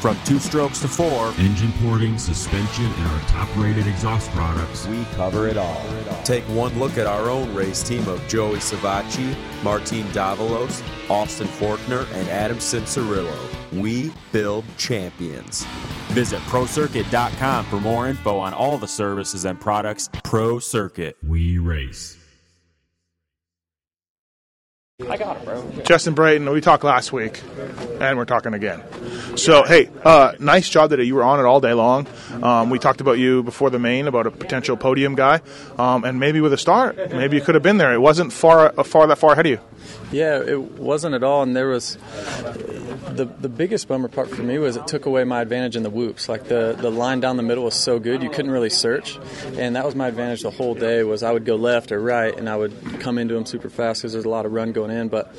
[0.00, 5.04] From two strokes to four, engine porting, suspension, and our top rated exhaust products, we
[5.14, 5.82] cover it all.
[6.24, 12.10] Take one look at our own race team of Joey Savatgy, Martin Davalos, Austin Forkner,
[12.14, 13.36] and Adam Cianciarulo.
[13.78, 15.66] We build champions.
[16.12, 21.18] Visit ProCircuit.com for more info on all the services and products Pro Circuit.
[21.22, 22.19] We race.
[25.08, 25.70] I got it, bro.
[25.84, 27.42] Justin Brayton, we talked last week,
[28.00, 28.82] and we're talking again.
[29.36, 31.04] So, hey, uh, nice job today.
[31.04, 32.06] You were on it all day long.
[32.42, 35.40] Um, we talked about you before the main about a potential podium guy,
[35.78, 37.92] um, and maybe with a start, maybe you could have been there.
[37.92, 39.60] It wasn't far, uh, far that far ahead of you.
[40.12, 41.96] Yeah, it wasn't at all, and there was
[43.08, 45.90] the the biggest bummer part for me was it took away my advantage in the
[45.90, 46.28] whoops.
[46.28, 49.18] Like the the line down the middle was so good, you couldn't really search,
[49.56, 51.02] and that was my advantage the whole day.
[51.02, 54.02] Was I would go left or right, and I would come into him super fast
[54.02, 55.08] because there's a lot of run going in.
[55.08, 55.34] But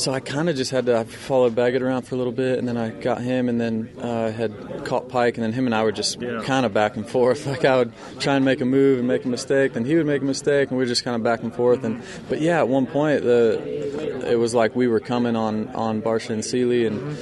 [0.00, 2.66] so I kind of just had to follow Baggett around for a little bit, and
[2.66, 5.82] then I got him, and then uh, had caught Peick, and then him and I
[5.82, 6.42] were just yeah.
[6.42, 7.46] kind of back and forth.
[7.50, 10.06] Like I would try and make a move and make a mistake, then he would
[10.06, 11.82] make a mistake, and we were just kind of back and forth.
[11.82, 16.00] And but yeah, at one point the it was like we were coming on on
[16.00, 17.18] Barcia and Seely, and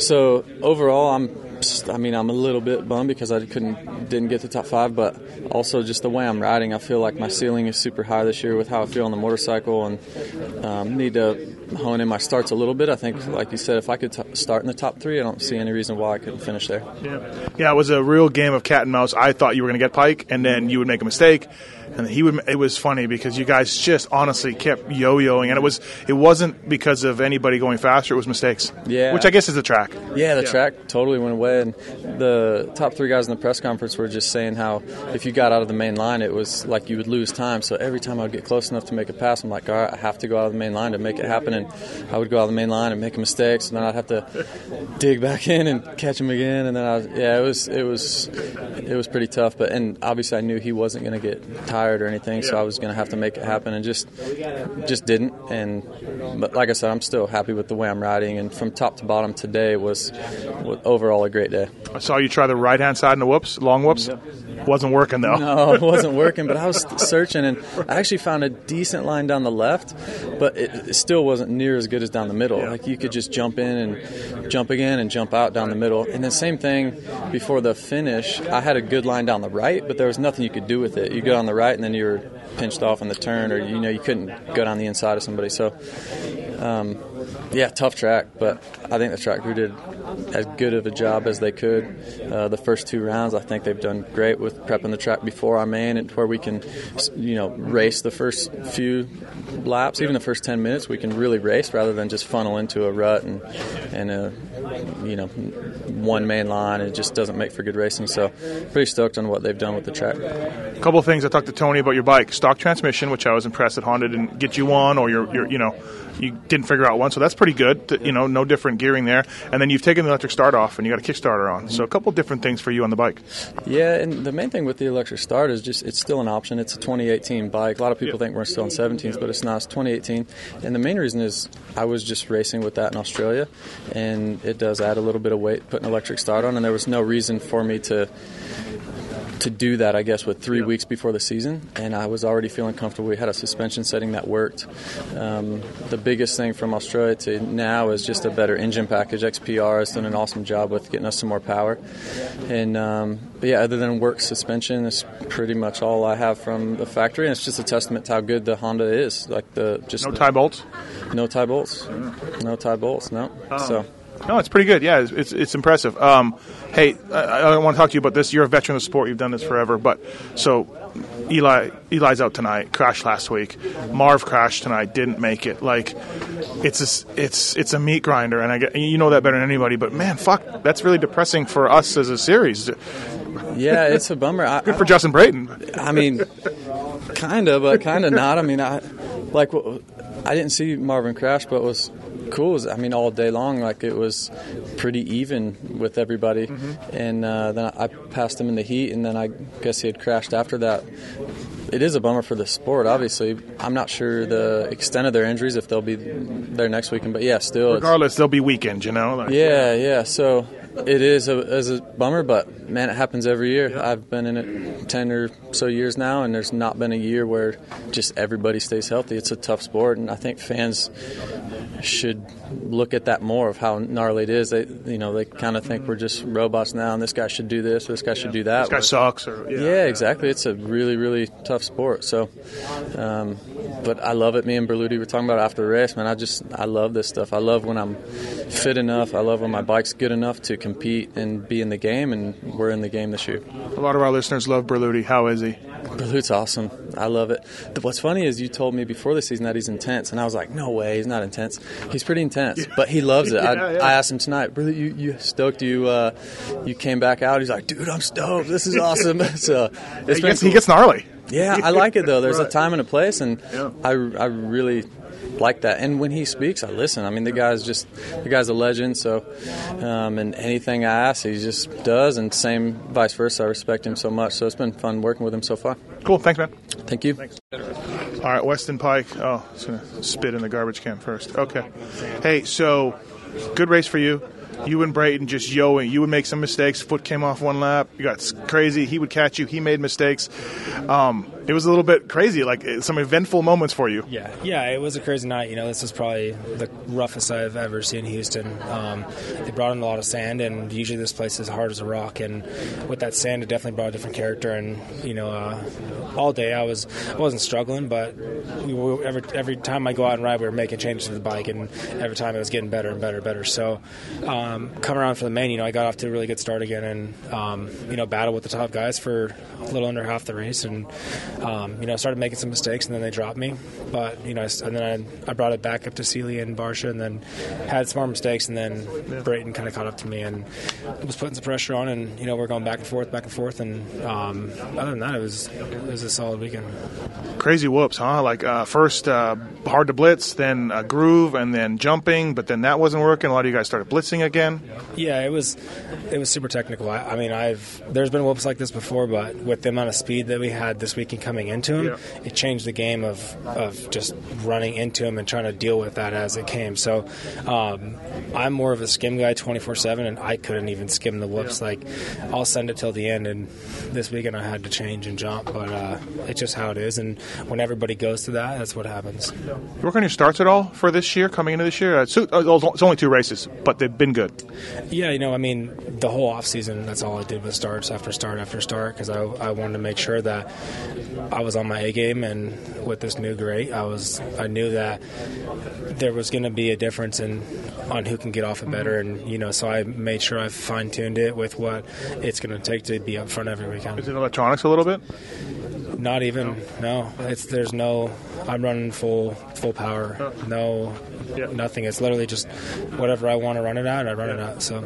[0.00, 1.42] so overall, I'm.
[1.88, 4.94] I mean, I'm a little bit bummed because I couldn't, didn't get the top five,
[4.94, 5.16] but
[5.50, 8.44] also just the way I'm riding, I feel like my ceiling is super high this
[8.44, 12.18] year with how I feel on the motorcycle, and um, need to hone in my
[12.18, 12.90] starts a little bit.
[12.90, 15.22] I think, like you said, if I could t- start in the top three, I
[15.22, 16.84] don't see any reason why I couldn't finish there.
[17.02, 19.14] Yeah, yeah, it was a real game of cat and mouse.
[19.14, 21.48] I thought you were going to get Peick, and then you would make a mistake
[21.96, 22.40] and he would.
[22.48, 26.68] It was funny because you guys just honestly kept yo-yoing, and it was it wasn't
[26.68, 28.72] because of anybody going faster; it was mistakes.
[28.86, 29.92] Yeah, which I guess is the track.
[30.14, 30.50] Yeah, the yeah.
[30.50, 34.30] track totally went away, and the top three guys in the press conference were just
[34.30, 34.82] saying how
[35.14, 37.62] if you got out of the main line, it was like you would lose time.
[37.62, 39.76] So every time I would get close enough to make a pass, I'm like, all
[39.76, 41.66] right, I have to go out of the main line to make it happen, and
[42.10, 43.94] I would go out of the main line and make a mistake, so then I'd
[43.94, 44.46] have to
[44.98, 47.82] dig back in and catch him again, and then I was, yeah, it was it
[47.82, 51.66] was it was pretty tough, but and obviously I knew he wasn't going to get
[51.66, 54.08] tired or anything, so I was going to have to make it happen, and just
[54.86, 55.34] just didn't.
[55.50, 55.82] And
[56.40, 58.96] but like I said, I'm still happy with the way I'm riding, and from top
[58.98, 60.12] to bottom today was,
[60.84, 61.68] overall a great day.
[61.94, 64.66] I saw you try the right hand side in the whoops, long Yep.
[64.66, 65.36] Wasn't working though.
[65.36, 66.46] No, it wasn't working.
[66.46, 69.94] But I was searching, and I actually found a decent line down the left,
[70.38, 72.58] but it, it still wasn't near as good as down the middle.
[72.58, 72.70] Yeah.
[72.70, 76.04] Like you could just jump in and jump again and jump out down the middle.
[76.04, 78.40] And the same thing before the finish.
[78.40, 80.80] I had a good line down the right, but there was nothing you could do
[80.80, 81.12] with it.
[81.12, 82.18] You go on the right, and then you're
[82.56, 85.22] pinched off in the turn, or you know you couldn't go down the inside of
[85.22, 85.48] somebody.
[85.48, 85.74] So,
[86.58, 86.98] um,
[87.52, 89.74] yeah, tough track, but I think the track crew did
[90.34, 92.20] as good of a job as they could.
[92.30, 95.58] Uh, the first two rounds, I think they've done great with prepping the track before
[95.58, 96.62] our main, and where we can,
[97.16, 99.08] you know, race the first few
[99.64, 102.84] laps, even the first ten minutes, we can really race rather than just funnel into
[102.84, 103.42] a rut and
[103.92, 104.32] and a
[105.04, 106.80] you know one main line.
[106.80, 108.06] It just doesn't make for good racing.
[108.06, 108.28] So,
[108.72, 110.16] pretty stoked on what they've done with the track.
[110.16, 113.32] A couple of things I talked to Tony about your bike, stock transmission, which I
[113.32, 115.74] was impressed that Honda didn't get you one, or your, your you know
[116.18, 117.88] you didn't figure out one, so that's pretty good.
[117.88, 119.24] To, you know, no different gearing there.
[119.52, 121.68] And then you've taken the electric start off, and you got a Kickstarter on.
[121.68, 123.20] So a couple different things for you on the bike.
[123.66, 126.58] Yeah, and the main thing with the electric start is just it's still an option.
[126.58, 127.78] It's a 2018 bike.
[127.78, 129.56] A lot of people think we're still in 17s, but it's not.
[129.56, 130.26] It's 2018,
[130.64, 133.48] and the main reason is I was just racing with that in Australia,
[133.92, 136.64] and it does add a little bit of weight putting an electric start on, and
[136.64, 138.08] there was no reason for me to
[139.42, 140.66] to do that, I guess, with three yeah.
[140.66, 143.08] weeks before the season, and I was already feeling comfortable.
[143.08, 144.66] We had a suspension setting that worked.
[145.16, 149.22] Um, the biggest thing from Australia to now is just a better engine package.
[149.22, 151.78] XPR has done an awesome job with getting us some more power,
[152.48, 156.76] and um, but yeah, other than work suspension, it's pretty much all I have from
[156.76, 159.28] the factory, and it's just a testament to how good the Honda is.
[159.28, 160.62] Like the just no the, tie bolts,
[161.12, 161.88] no tie bolts,
[162.42, 163.30] no tie bolts, no.
[163.50, 163.58] Um.
[163.58, 163.84] So.
[164.28, 164.82] No, it's pretty good.
[164.82, 166.00] Yeah, it's it's, it's impressive.
[166.00, 166.38] Um,
[166.72, 168.32] hey, I, I want to talk to you about this.
[168.32, 169.08] You're a veteran of the sport.
[169.08, 169.78] You've done this forever.
[169.78, 170.00] But
[170.36, 170.68] so
[171.30, 172.72] Eli Eli's out tonight.
[172.72, 173.56] Crashed last week.
[173.92, 174.94] Marv crashed tonight.
[174.94, 175.62] Didn't make it.
[175.62, 175.94] Like
[176.62, 179.48] it's a, it's it's a meat grinder, and I get you know that better than
[179.48, 179.76] anybody.
[179.76, 182.68] But man, fuck, that's really depressing for us as a series.
[183.56, 184.44] Yeah, it's a bummer.
[184.44, 185.48] I, Good for Justin Brayton.
[185.74, 186.22] I mean,
[187.14, 188.38] kind of, but kind of not.
[188.38, 188.80] I mean, I
[189.32, 189.52] like
[190.24, 191.90] I didn't see Marvin crash, but was
[192.32, 192.68] cool.
[192.68, 194.30] I mean, all day long, like it was
[194.78, 196.46] pretty even with everybody.
[196.46, 196.96] Mm-hmm.
[196.96, 199.28] And uh, then I passed him in the heat, and then I
[199.60, 200.84] guess he had crashed after that.
[201.72, 202.86] it is a bummer for the sport.
[202.86, 207.12] Obviously, I'm not sure the extent of their injuries if they'll be there next weekend.
[207.12, 208.84] But yeah, still, regardless, they'll be weekends.
[208.84, 209.16] You know.
[209.16, 210.02] Like, yeah, yeah.
[210.02, 213.70] So it is a, is a bummer, but man, it happens every year.
[213.70, 213.90] Yeah.
[213.90, 217.26] I've been in it ten or so years now, and there's not been a year
[217.26, 217.56] where
[217.90, 219.16] just everybody stays healthy.
[219.16, 220.90] It's a tough sport, and I think fans
[221.82, 222.24] should
[222.62, 224.50] look at that more of how gnarly it is.
[224.50, 227.48] They, you know, they kind of think we're just robots now, and this guy should
[227.48, 228.62] do this, or this guy should do that.
[228.62, 230.28] This guy sucks, or yeah, yeah, exactly.
[230.28, 232.04] It's a really, really tough sport.
[232.04, 232.28] So,
[232.96, 233.38] um,
[233.84, 234.44] but I love it.
[234.44, 236.06] Me and Berluti were talking about after the race, man.
[236.06, 237.32] I just I love this stuff.
[237.32, 237.96] I love when I'm
[238.50, 239.14] fit enough.
[239.14, 242.40] I love when my bike's good enough to compete and be in the game, and
[242.42, 243.42] we're in the game this year.
[243.76, 245.04] A lot of our listeners love Berluti.
[245.04, 245.56] How is he?
[245.96, 246.70] Berlut's awesome.
[246.96, 247.44] I love it.
[247.80, 250.34] What's funny is you told me before the season that he's intense, and I was
[250.34, 251.58] like, no way, he's not intense.
[251.90, 253.34] He's pretty intense, but he loves it.
[253.42, 253.84] yeah, I, yeah.
[253.84, 256.12] I, asked him tonight, brother, you, you stoked you uh,
[256.64, 257.40] you came back out?
[257.40, 258.48] He's like, dude, I'm stoked.
[258.48, 259.22] This is awesome.
[259.36, 259.68] so
[260.06, 260.48] he gets, cool.
[260.48, 261.06] he gets gnarly.
[261.28, 262.20] Yeah, I like it though.
[262.20, 262.46] There's right.
[262.46, 263.42] a time and a place, and
[263.84, 264.84] I, I really
[265.38, 265.80] like that.
[265.80, 267.04] And when he speaks, I listen.
[267.04, 267.92] I mean, the guy's just
[268.22, 268.96] the guy's a legend.
[268.96, 269.24] So,
[269.80, 272.16] um, and anything I ask, he just does.
[272.16, 273.44] And same vice versa.
[273.44, 274.34] I respect him so much.
[274.34, 275.76] So it's been fun working with him so far.
[276.04, 276.18] Cool.
[276.18, 276.48] Thanks, man.
[276.86, 277.14] Thank you.
[277.14, 277.38] Thanks.
[277.52, 279.20] All right, Weston Peick.
[279.20, 281.36] Oh, it's gonna spit in the garbage can first.
[281.36, 281.68] Okay.
[282.22, 282.98] Hey, so
[283.54, 284.22] good race for you
[284.66, 285.90] you and Brayton just yoing.
[285.90, 286.80] You would make some mistakes.
[286.82, 287.88] Foot came off one lap.
[287.96, 288.86] You got crazy.
[288.86, 289.46] He would catch you.
[289.46, 290.28] He made mistakes.
[290.88, 294.04] Um, it was a little bit crazy, like some eventful moments for you.
[294.08, 295.50] Yeah, yeah, it was a crazy night.
[295.50, 298.60] You know, this was probably the roughest I've ever seen in Houston.
[298.62, 299.04] Um,
[299.44, 301.84] they brought in a lot of sand, and usually this place is hard as a
[301.84, 302.20] rock.
[302.20, 302.42] And
[302.88, 304.52] with that sand, it definitely brought a different character.
[304.52, 305.62] And you know, uh,
[306.16, 308.14] all day I was I wasn't struggling, but
[308.64, 311.14] we were, every every time I go out and ride, we were making changes to
[311.14, 311.68] the bike, and
[312.00, 313.44] every time it was getting better and better and better.
[313.44, 313.80] So
[314.26, 316.40] um, coming around for the main, you know, I got off to a really good
[316.40, 320.04] start again, and um, you know, battled with the top guys for a little under
[320.04, 320.86] half the race, and
[321.40, 323.54] um, you know, I started making some mistakes, and then they dropped me.
[323.90, 326.90] But you know, and then I, I brought it back up to Seely and Barcia,
[326.90, 327.22] and then
[327.68, 328.84] had some more mistakes, and then
[329.22, 330.44] Brayton kind of caught up to me and
[331.04, 333.32] was putting some pressure on, and you know, we're going back and forth, back and
[333.32, 336.66] forth, and um, other than that, it was it was a solid weekend.
[337.38, 338.22] Crazy whoops, huh?
[338.22, 339.36] Like uh, first uh,
[339.66, 343.30] hard to blitz, then a groove, and then jumping, but then that wasn't working.
[343.30, 344.60] A lot of you guys started blitzing again.
[344.96, 345.56] Yeah, it was
[346.10, 346.90] it was super technical.
[346.90, 349.94] I, I mean, I've there's been whoops like this before, but with the amount of
[349.94, 352.22] speed that we had this weekend coming into him, yeah.
[352.24, 355.94] it changed the game of of just running into him and trying to deal with
[355.94, 356.76] that as it came.
[356.76, 357.06] So
[357.46, 357.96] um,
[358.34, 361.60] I'm more of a skim guy, 24 seven, and I couldn't even skim the whoops.
[361.60, 361.68] Yeah.
[361.68, 361.86] Like
[362.32, 363.48] I'll send it till the end, and
[363.92, 366.98] this weekend I had to change and jump, but uh, it's just how it is.
[366.98, 369.32] And when everybody goes to that, that's what happens.
[369.46, 371.98] You work on your starts at all for this year, coming into this year?
[371.98, 374.32] Uh, it's only two races, but they've been good.
[374.90, 377.90] Yeah, you know, I mean, the whole off season, that's all I did was starts
[377.90, 380.50] after start after start because I, I wanted to make sure that
[381.30, 384.70] I was on my A game, and with this new grade, I was I knew
[384.72, 385.00] that
[385.98, 387.42] there was going to be a difference in
[387.90, 390.48] on who can get off it better, and you know, so I made sure I
[390.48, 391.84] fine tuned it with what
[392.22, 393.98] it's going to take to be up front every weekend.
[393.98, 395.00] Is it electronics a little bit?
[395.98, 396.56] Not even.
[396.80, 398.10] No, it's there's no.
[398.48, 400.32] I'm running full full power.
[400.48, 400.94] No,
[401.36, 401.46] yeah.
[401.46, 401.84] nothing.
[401.84, 402.48] It's literally just
[402.96, 404.62] whatever I want to run it at, I run it at.
[404.62, 404.84] So,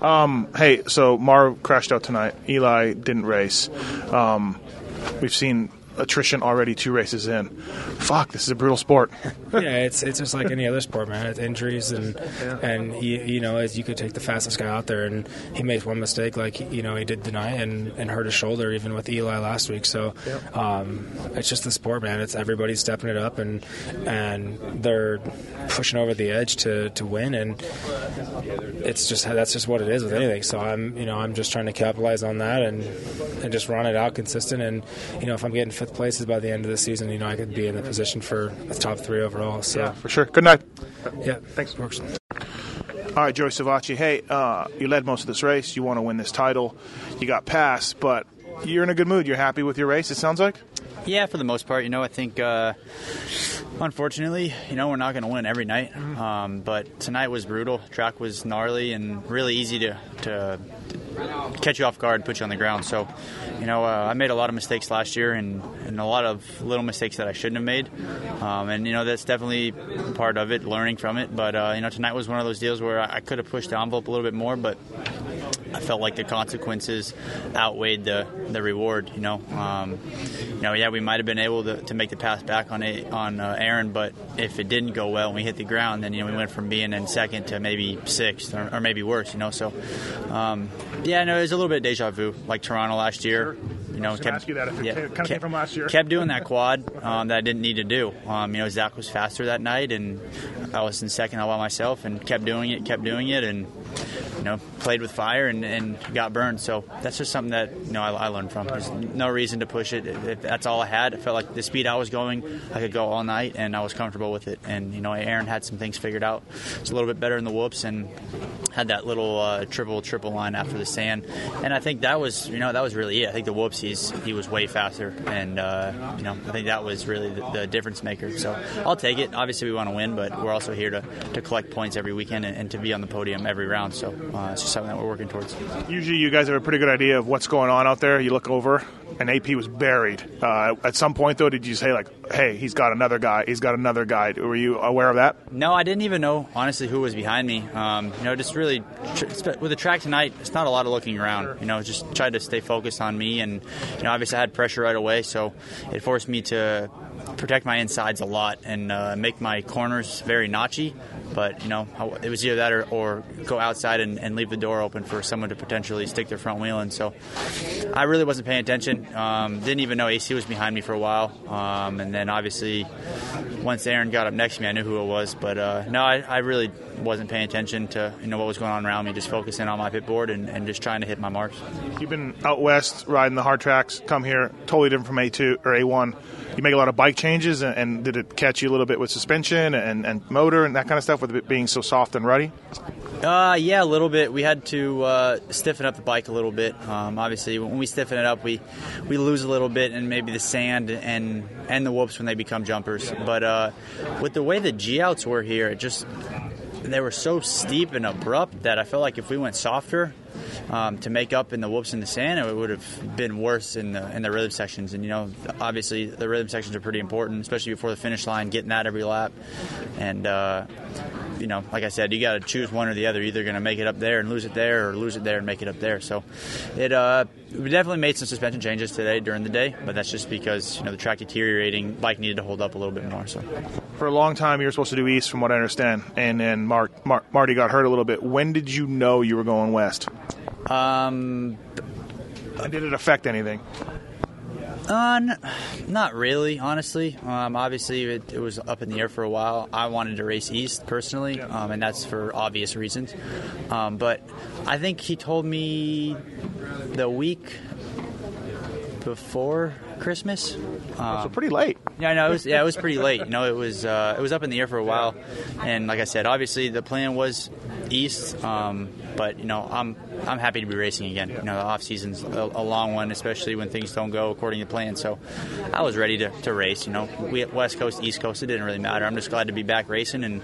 [0.00, 2.34] um, hey, so Marv crashed out tonight.
[2.48, 3.68] Eli didn't race.
[4.10, 4.58] Um,
[5.20, 7.48] we've seen attrition already two races in.
[7.98, 9.10] Fuck, this is a brutal sport.
[9.52, 11.26] yeah, it's it's just like any other sport, man.
[11.26, 12.58] It's injuries and yeah.
[12.60, 15.62] and he, you know, as you could take the fastest guy out there and he
[15.62, 18.94] makes one mistake, like you know he did deny and, and hurt his shoulder even
[18.94, 19.84] with Eli last week.
[19.84, 20.14] So
[20.54, 22.20] um, it's just the sport, man.
[22.20, 23.64] It's everybody's stepping it up and
[24.06, 25.18] and they're
[25.68, 27.60] pushing over the edge to, to win and
[28.84, 30.42] it's just that's just what it is with anything.
[30.42, 32.82] So I'm you know I'm just trying to capitalize on that and
[33.42, 34.84] and just run it out consistent and
[35.20, 37.26] you know if I'm getting fifth places by the end of the season, you know,
[37.26, 39.62] I could be in a position for the top three overall.
[39.62, 40.24] So yeah, for sure.
[40.24, 40.62] Good night.
[41.22, 41.76] Yeah, thanks.
[41.78, 42.00] Works.
[42.00, 43.96] All right, Joey Savatgy.
[43.96, 45.76] Hey, uh, you led most of this race.
[45.76, 46.76] You want to win this title.
[47.20, 48.26] You got passed, but
[48.64, 49.26] you're in a good mood.
[49.26, 50.10] You're happy with your race.
[50.10, 50.56] It sounds like.
[51.06, 51.84] Yeah, for the most part.
[51.84, 52.38] You know, I think.
[52.40, 52.74] Uh,
[53.80, 55.92] unfortunately, you know, we're not going to win every night.
[55.92, 56.20] Mm-hmm.
[56.20, 57.80] Um, but tonight was brutal.
[57.90, 60.58] Track was gnarly and really easy to, to
[61.60, 62.84] catch you off guard, and put you on the ground.
[62.84, 63.08] So,
[63.60, 66.24] you know, uh, I made a lot of mistakes last year and, and a lot
[66.24, 67.88] of little mistakes that I shouldn't have made.
[68.42, 69.72] Um, and, you know, that's definitely
[70.14, 71.34] part of it, learning from it.
[71.34, 73.70] But, uh, you know, tonight was one of those deals where I could have pushed
[73.70, 74.78] the envelope a little bit more, but
[75.76, 77.12] I felt like the consequences
[77.54, 79.10] outweighed the, the reward.
[79.14, 79.98] You know, um,
[80.48, 82.82] you know, yeah, we might have been able to, to make the pass back on
[82.82, 86.02] a, on uh, Aaron, but if it didn't go well and we hit the ground,
[86.02, 89.02] then you know we went from being in second to maybe sixth or, or maybe
[89.02, 89.32] worse.
[89.34, 89.72] You know, so
[90.30, 90.70] um,
[91.04, 93.56] yeah, no, it was a little bit deja vu, like Toronto last year.
[93.92, 95.52] you know, I was gonna kept, ask you that if it came- kinda came from
[95.52, 95.88] last year.
[95.88, 98.14] kept doing that quad um, that I didn't need to do.
[98.26, 100.20] Um, you know, Zach was faster that night, and
[100.74, 103.66] I was in second all by myself, and kept doing it, kept doing it, and
[104.46, 106.60] know, played with fire and, and got burned.
[106.60, 108.66] So that's just something that you know I, I learned from.
[108.66, 110.06] There's no reason to push it.
[110.06, 111.14] If that's all I had.
[111.14, 113.82] I felt like the speed I was going, I could go all night, and I
[113.82, 114.58] was comfortable with it.
[114.66, 116.42] And you know, Aaron had some things figured out.
[116.80, 118.08] It's a little bit better in the whoops, and
[118.72, 121.26] had that little uh, triple triple line after the sand,
[121.62, 123.28] and I think that was you know that was really it.
[123.28, 126.66] I think the whoops he's he was way faster, and uh, you know I think
[126.66, 128.36] that was really the, the difference maker.
[128.38, 129.34] So I'll take it.
[129.34, 131.02] Obviously we want to win, but we're also here to,
[131.34, 133.94] to collect points every weekend and, and to be on the podium every round.
[133.94, 135.56] So uh, it's just something that we're working towards.
[135.88, 138.20] Usually, you guys have a pretty good idea of what's going on out there.
[138.20, 138.84] You look over,
[139.18, 140.22] and AP was buried.
[140.42, 143.44] Uh, at some point, though, did you say like, "Hey, he's got another guy.
[143.46, 144.32] He's got another guy"?
[144.36, 145.52] Were you aware of that?
[145.52, 147.66] No, I didn't even know honestly who was behind me.
[147.72, 148.82] Um, you know, just really
[149.14, 149.26] tr-
[149.60, 151.60] with the track tonight, it's not a lot of looking around.
[151.60, 153.62] You know, just tried to stay focused on me, and
[153.96, 155.54] you know, obviously I had pressure right away, so
[155.92, 156.90] it forced me to
[157.36, 160.94] protect my insides a lot and uh, make my corners very notchy.
[161.34, 161.86] But you know,
[162.22, 165.22] it was either that or, or go outside and, and leave the door open for
[165.22, 166.90] someone to potentially stick their front wheel in.
[166.90, 167.14] So
[167.94, 169.14] I really wasn't paying attention.
[169.14, 172.86] Um, didn't even know AC was behind me for a while, um, and then obviously
[173.62, 175.34] once Aaron got up next to me, I knew who it was.
[175.34, 176.70] But uh, no, I, I really
[177.02, 179.12] wasn't paying attention to you know what was going on around me.
[179.12, 181.56] Just focusing on my pit board and, and just trying to hit my marks.
[182.00, 184.00] You've been out west riding the hard tracks.
[184.06, 186.14] Come here, totally different from A2 or A1.
[186.56, 188.86] You make a lot of bike changes, and, and did it catch you a little
[188.86, 191.82] bit with suspension and, and motor and that kind of stuff with it being so
[191.82, 192.50] soft and ruddy?
[193.22, 194.32] Uh, yeah, a little bit.
[194.32, 196.74] We had to uh, stiffen up the bike a little bit.
[196.88, 198.60] Um, obviously, when we stiffen it up, we
[199.08, 202.34] we lose a little bit, and maybe the sand and and the whoops when they
[202.34, 203.10] become jumpers.
[203.26, 203.70] But uh,
[204.22, 206.06] with the way the G outs were here, it just
[206.82, 210.14] they were so steep and abrupt that I felt like if we went softer
[210.70, 213.76] um, to make up in the whoops and the sand, it would have been worse
[213.76, 214.94] in the in the rhythm sections.
[214.94, 215.30] And you know,
[215.60, 219.04] obviously the rhythm sections are pretty important, especially before the finish line, getting that every
[219.04, 219.32] lap.
[219.98, 220.66] And uh,
[221.38, 223.20] you know, like I said, you got to choose one or the other.
[223.20, 225.24] You're either going to make it up there and lose it there, or lose it
[225.24, 226.00] there and make it up there.
[226.00, 226.24] So,
[226.76, 230.28] it uh, we definitely made some suspension changes today during the day, but that's just
[230.30, 233.26] because you know the track deteriorating, bike needed to hold up a little bit more.
[233.26, 233.40] So.
[233.98, 236.40] For a long time, you were supposed to do east, from what I understand, and
[236.40, 238.22] then Mark, Mark Marty got hurt a little bit.
[238.22, 240.08] When did you know you were going west?
[240.70, 241.58] Um,
[242.62, 243.60] and did it affect anything?
[244.88, 245.38] Uh, n-
[245.88, 247.16] not really, honestly.
[247.24, 249.68] Um, obviously, it, it was up in the air for a while.
[249.72, 253.12] I wanted to race east personally, um, and that's for obvious reasons.
[253.70, 254.20] Um, but
[254.64, 256.16] I think he told me
[256.92, 257.56] the week
[259.06, 260.56] before Christmas.
[260.98, 261.78] Um, so pretty late.
[262.00, 263.20] Yeah, no, it was yeah, it was pretty late.
[263.20, 265.14] You know, it was uh, it was up in the air for a while,
[265.62, 267.48] and like I said, obviously the plan was
[267.88, 268.42] east.
[268.44, 269.94] Um, but you know, I'm
[270.26, 271.28] I'm happy to be racing again.
[271.30, 274.58] You know, the off season's a, a long one, especially when things don't go according
[274.58, 274.96] to plan.
[274.96, 275.20] So
[275.72, 276.84] I was ready to, to race.
[276.84, 279.04] You know, we West Coast, East Coast, it didn't really matter.
[279.04, 280.42] I'm just glad to be back racing and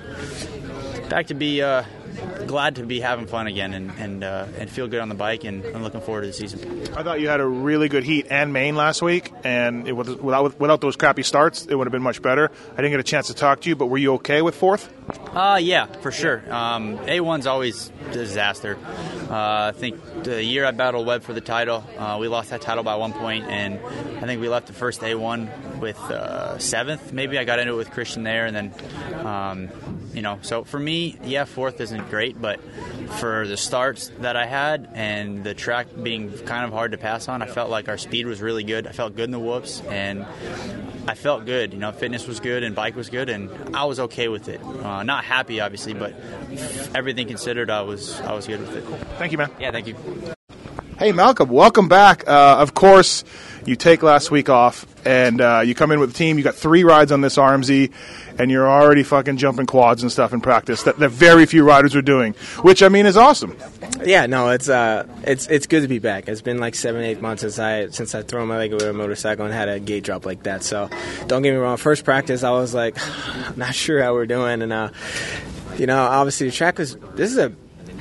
[1.10, 1.62] back to be.
[1.62, 1.82] Uh,
[2.46, 5.44] glad to be having fun again and and, uh, and feel good on the bike
[5.44, 6.88] and I'm looking forward to the season.
[6.96, 10.08] I thought you had a really good heat and main last week, and it was,
[10.08, 12.50] without without those crappy starts, it would have been much better.
[12.72, 14.92] I didn't get a chance to talk to you, but were you okay with fourth?
[15.34, 16.42] Uh, yeah, for sure.
[16.52, 18.78] Um, A1's always a disaster.
[19.30, 22.60] Uh, I think the year I battled Webb for the title, uh, we lost that
[22.60, 23.80] title by one point, and
[24.18, 27.12] I think we left the first A1 with uh, seventh.
[27.12, 28.74] Maybe I got into it with Christian there, and then,
[29.26, 29.68] um,
[30.14, 32.60] you know, so for me, yeah, fourth isn't great, but
[33.18, 37.28] for the starts that I had and the track being kind of hard to pass
[37.28, 38.86] on, I felt like our speed was really good.
[38.86, 40.26] I felt good in the whoops, and
[41.08, 41.72] I felt good.
[41.72, 44.62] You know, fitness was good and bike was good, and I was okay with it.
[44.62, 46.14] Uh, not happy, obviously, but
[46.94, 48.84] everything considered, I was I was good with it.
[48.84, 48.98] Cool.
[49.18, 49.50] Thank you, man.
[49.58, 49.96] Yeah, thank you.
[51.02, 52.28] Hey, Malcolm, welcome back.
[52.28, 53.24] Uh, of course,
[53.66, 56.38] you take last week off, and uh, you come in with the team.
[56.38, 57.90] You got three rides on this RMZ,
[58.38, 61.96] and you're already fucking jumping quads and stuff in practice that, that very few riders
[61.96, 63.58] are doing, which I mean is awesome.
[64.04, 66.28] Yeah, no, it's uh, it's it's good to be back.
[66.28, 68.92] It's been like seven, eight months since I since I thrown my leg over a
[68.92, 70.62] motorcycle and had a gate drop like that.
[70.62, 70.88] So,
[71.26, 71.78] don't get me wrong.
[71.78, 72.96] First practice, I was like,
[73.56, 74.90] not sure how we're doing, and uh,
[75.76, 76.94] you know, obviously the track was.
[77.16, 77.52] This is a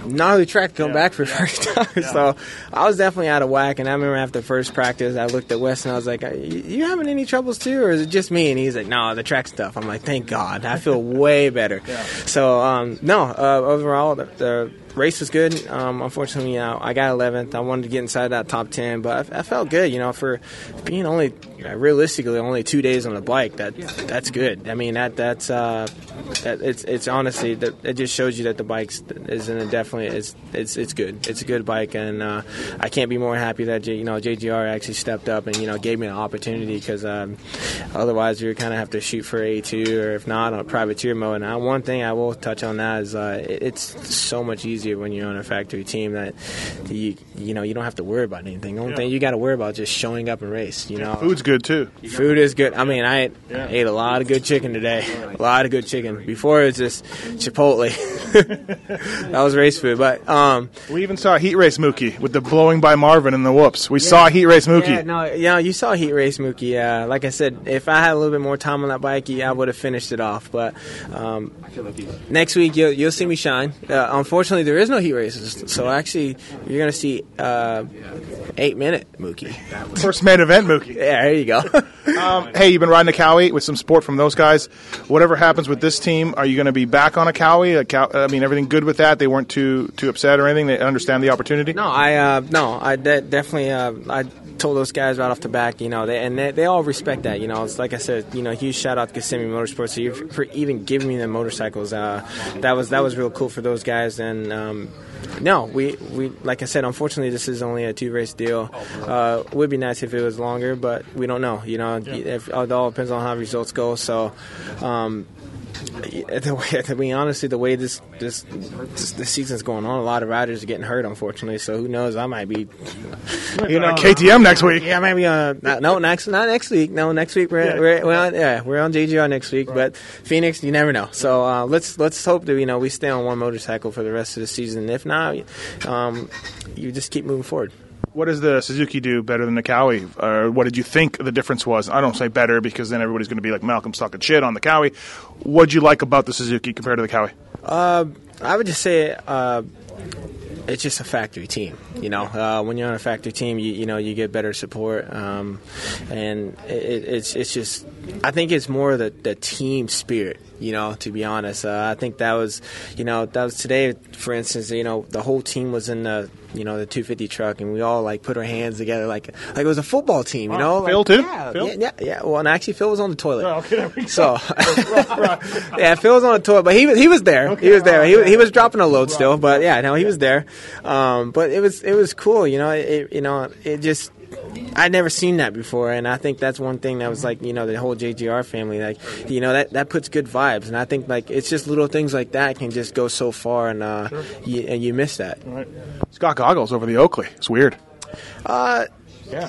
[0.06, 1.88] gnarly track come back for the first time.
[2.12, 2.36] So
[2.74, 3.80] I was definitely out of whack.
[3.80, 6.64] And I remember after first practice, I looked at Wes and I was like, "You
[6.66, 9.24] you having any troubles too, or is it just me?" And he's like, "No, the
[9.24, 11.82] track stuff." I'm like, "Thank God, I feel way better."
[12.26, 15.68] So um, no, uh, overall the, the race was good.
[15.68, 17.56] Um, unfortunately, you know, I got 11th.
[17.56, 19.92] I wanted to get inside that top 10, but I, I felt good.
[19.92, 20.40] You know, for
[20.84, 21.34] being only
[21.66, 24.68] uh, realistically only two days on the bike, that that's good.
[24.68, 25.88] I mean, that that's uh,
[26.44, 28.92] that, it's it's honestly that it just shows you that the bike
[29.30, 31.28] is in a definitely it's it's it's good.
[31.28, 32.42] It's a good bike, and uh,
[32.80, 35.78] I can't be more happy that you know JGR actually stepped up and you know
[35.78, 37.38] gave me an opportunity because um,
[37.94, 40.64] otherwise we would kind of have to shoot for A2 or if not on a
[40.64, 41.42] privateer mode.
[41.42, 44.81] And one thing I will touch on that is uh, it, it's so much easier
[44.86, 46.34] when you're on a factory team that
[46.90, 48.76] you you know you don't have to worry about anything.
[48.76, 48.98] The only Yeah.
[48.98, 50.90] thing you got to worry about is just showing up and race.
[50.90, 51.88] You know, Food's good too.
[52.10, 52.74] Food is good.
[52.74, 55.06] I mean, I ate, ate a lot of good chicken today.
[55.38, 56.26] A lot of good chicken.
[56.26, 57.90] Before it was just Chipotle.
[58.34, 62.82] that was race food, but um, We even saw Heat Race Mookie with the blowing
[62.82, 63.90] by Marvin and the whoops.
[63.90, 64.88] We saw Heat Race Mookie.
[64.88, 66.80] Yeah, no, yeah, you saw Heat Race Mookie.
[66.80, 69.30] Uh, like I said, if I had a little bit more time on that bike,
[69.30, 70.52] yeah, I would have finished it off.
[70.52, 70.74] But
[71.14, 71.52] um,
[72.30, 73.74] next week you'll, you'll see me shine.
[73.90, 77.84] Uh, unfortunately, there is no heat races, so actually you're gonna see uh,
[78.58, 79.54] eight minute Mookie.
[80.00, 80.96] First main event Mookie.
[80.96, 81.62] Yeah, there you go.
[82.02, 84.66] Um, hey, you've been riding a Kawi with some support from those guys.
[85.08, 87.80] Whatever happens with this team, are you going to be back on a Kawi?
[87.80, 89.20] A Cow- I mean, everything good with that?
[89.20, 90.66] They weren't too too upset or anything.
[90.68, 91.74] They understand the opportunity.
[91.74, 94.24] No, I uh, no, I de- definitely uh, I
[94.58, 97.24] told those guys right off the back, you know, they, and they, they all respect
[97.24, 97.40] that.
[97.40, 100.28] You know, it's like I said, you know, huge shout out to Kissimmee Motorsports for,
[100.34, 101.94] for even giving me the motorcycles.
[101.94, 104.52] Uh, that was that was real cool for those guys, and.
[104.62, 104.90] Um,
[105.40, 106.84] no, we, we like I said.
[106.86, 108.70] Unfortunately, this is only a two race deal.
[109.02, 111.64] Uh, would be nice if it was longer, but we don't know.
[111.64, 113.96] You know, if, it all depends on how results go.
[113.96, 114.34] So,
[114.82, 115.28] um,
[115.74, 120.04] the way, to be honestly, the way this this this, this season's going on, a
[120.04, 121.58] lot of riders are getting hurt, unfortunately.
[121.58, 122.16] So who knows?
[122.16, 122.68] I might be,
[123.70, 124.84] You know, KTM next week.
[124.84, 126.92] yeah, maybe uh, not, no next not next week.
[126.92, 129.68] No, next week we're we're, we're on, yeah we're on JGR next week.
[129.68, 131.10] But Phoenix, you never know.
[131.12, 134.12] So uh, let's let's hope that you know we stay on one motorcycle for the
[134.12, 134.90] rest of the season.
[134.90, 135.38] If not,
[135.86, 136.30] um,
[136.76, 137.72] you just keep moving forward.
[138.14, 140.06] What does the Suzuki do better than the Kawi?
[140.22, 141.90] Or what did you think the difference was?
[141.90, 144.54] I don't say better because then everybody's going to be like Malcolm talking shit on
[144.54, 144.94] the Kawi.
[145.44, 147.32] What would you like about the Suzuki compared to the Kawi?
[147.64, 148.06] Uh,
[148.42, 149.62] I would just say uh,
[150.68, 151.78] it's just a factory team.
[151.96, 154.54] You know, uh, when you're on a factory team, you you know you get better
[154.54, 155.60] support, um,
[156.10, 157.86] and it, it's it's just
[158.24, 160.40] I think it's more the the team spirit.
[160.60, 162.62] You know, to be honest, uh, I think that was
[162.98, 164.72] you know that was today, for instance.
[164.72, 167.82] You know, the whole team was in the you know the 250 truck, and we
[167.82, 170.52] all like put our hands together like like it was a football team.
[170.52, 171.22] You know, Phil like, too?
[171.22, 171.68] Yeah, Phil?
[171.68, 172.24] yeah, yeah, yeah.
[172.24, 173.46] Well, and actually, Phil was on the toilet.
[173.46, 174.08] Oh, okay, we.
[174.08, 174.38] So,
[175.78, 177.56] yeah, Phil was on the toilet, but he was he was there.
[177.56, 178.04] he was there.
[178.06, 180.46] He, he was dropping a load still, but yeah, no, he was there.
[180.84, 182.72] Um, but it was it was cool, you know.
[182.72, 184.12] It, you know, it just
[184.76, 187.54] I'd never seen that before, and I think that's one thing that was like you
[187.54, 188.98] know the whole JGR family, like
[189.30, 192.14] you know that that puts good vibes, and I think like it's just little things
[192.14, 194.10] like that can just go so far, and uh,
[194.46, 195.40] you, and you miss that.
[196.12, 197.28] Scott Goggles over the Oakley.
[197.36, 197.76] It's weird.
[198.46, 198.86] Uh,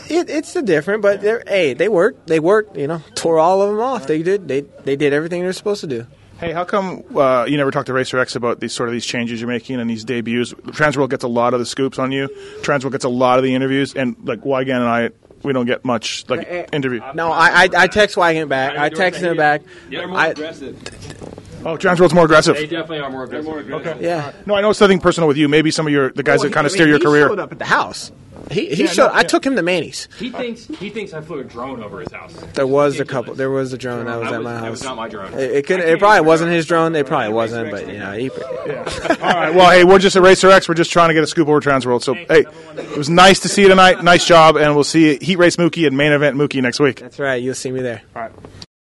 [0.09, 2.29] It, it's the different, but they're, hey, they worked.
[2.29, 2.77] They worked.
[2.77, 4.07] You know, tore all of them off.
[4.07, 4.47] They did.
[4.49, 6.07] They they did everything they're supposed to do.
[6.43, 9.07] Hey, how come uh, you never talked to Racer X about these sort of these
[9.07, 10.53] changes you're making and these debuts?
[10.53, 12.27] Transworld gets a lot of the scoops on you.
[12.63, 15.11] Transworld gets a lot of the interviews, and like Weigandt and I,
[15.45, 17.01] we don't get much like interview.
[17.15, 18.77] No, I I, I text Wagon back.
[18.77, 19.63] I text him back.
[19.89, 20.77] They're more I, aggressive.
[21.65, 22.57] Oh, Transworld's more aggressive.
[22.57, 23.71] They definitely are more aggressive.
[23.73, 23.99] Okay.
[24.01, 24.33] yeah.
[24.45, 25.49] No, I know it's nothing personal with you.
[25.49, 26.99] Maybe some of your the guys Well, that kind of he- I steer mean, your
[26.99, 27.29] he career.
[27.29, 28.11] showed up at the house.
[28.51, 29.07] He, he Yeah, showed.
[29.09, 29.23] no, I yeah.
[29.23, 30.09] took him to Manny's.
[30.19, 32.33] He thinks he thinks I flew a drone over his house.
[32.55, 33.35] There was a couple.
[33.35, 34.71] There was a drone that was That at was- my that house.
[34.71, 35.33] was not my drone.
[35.35, 35.81] It, it could.
[35.81, 36.57] It probably wasn't remember.
[36.57, 36.95] his drone.
[36.97, 37.71] It probably wasn't.
[37.71, 38.37] But you know, he, All
[39.17, 39.55] right.
[39.55, 40.69] Well, hey, we're just at Racer X.
[40.69, 42.03] We're just trying to get a scoop over Transworld.
[42.03, 42.45] So, hey,
[42.77, 44.03] it was nice to see you tonight.
[44.03, 47.01] Nice job, and we'll see you Heat Race Mookie and Main Event Mookie next week.
[47.01, 47.43] that's right.
[47.43, 48.03] You'll see me there.
[48.17, 48.33] All right.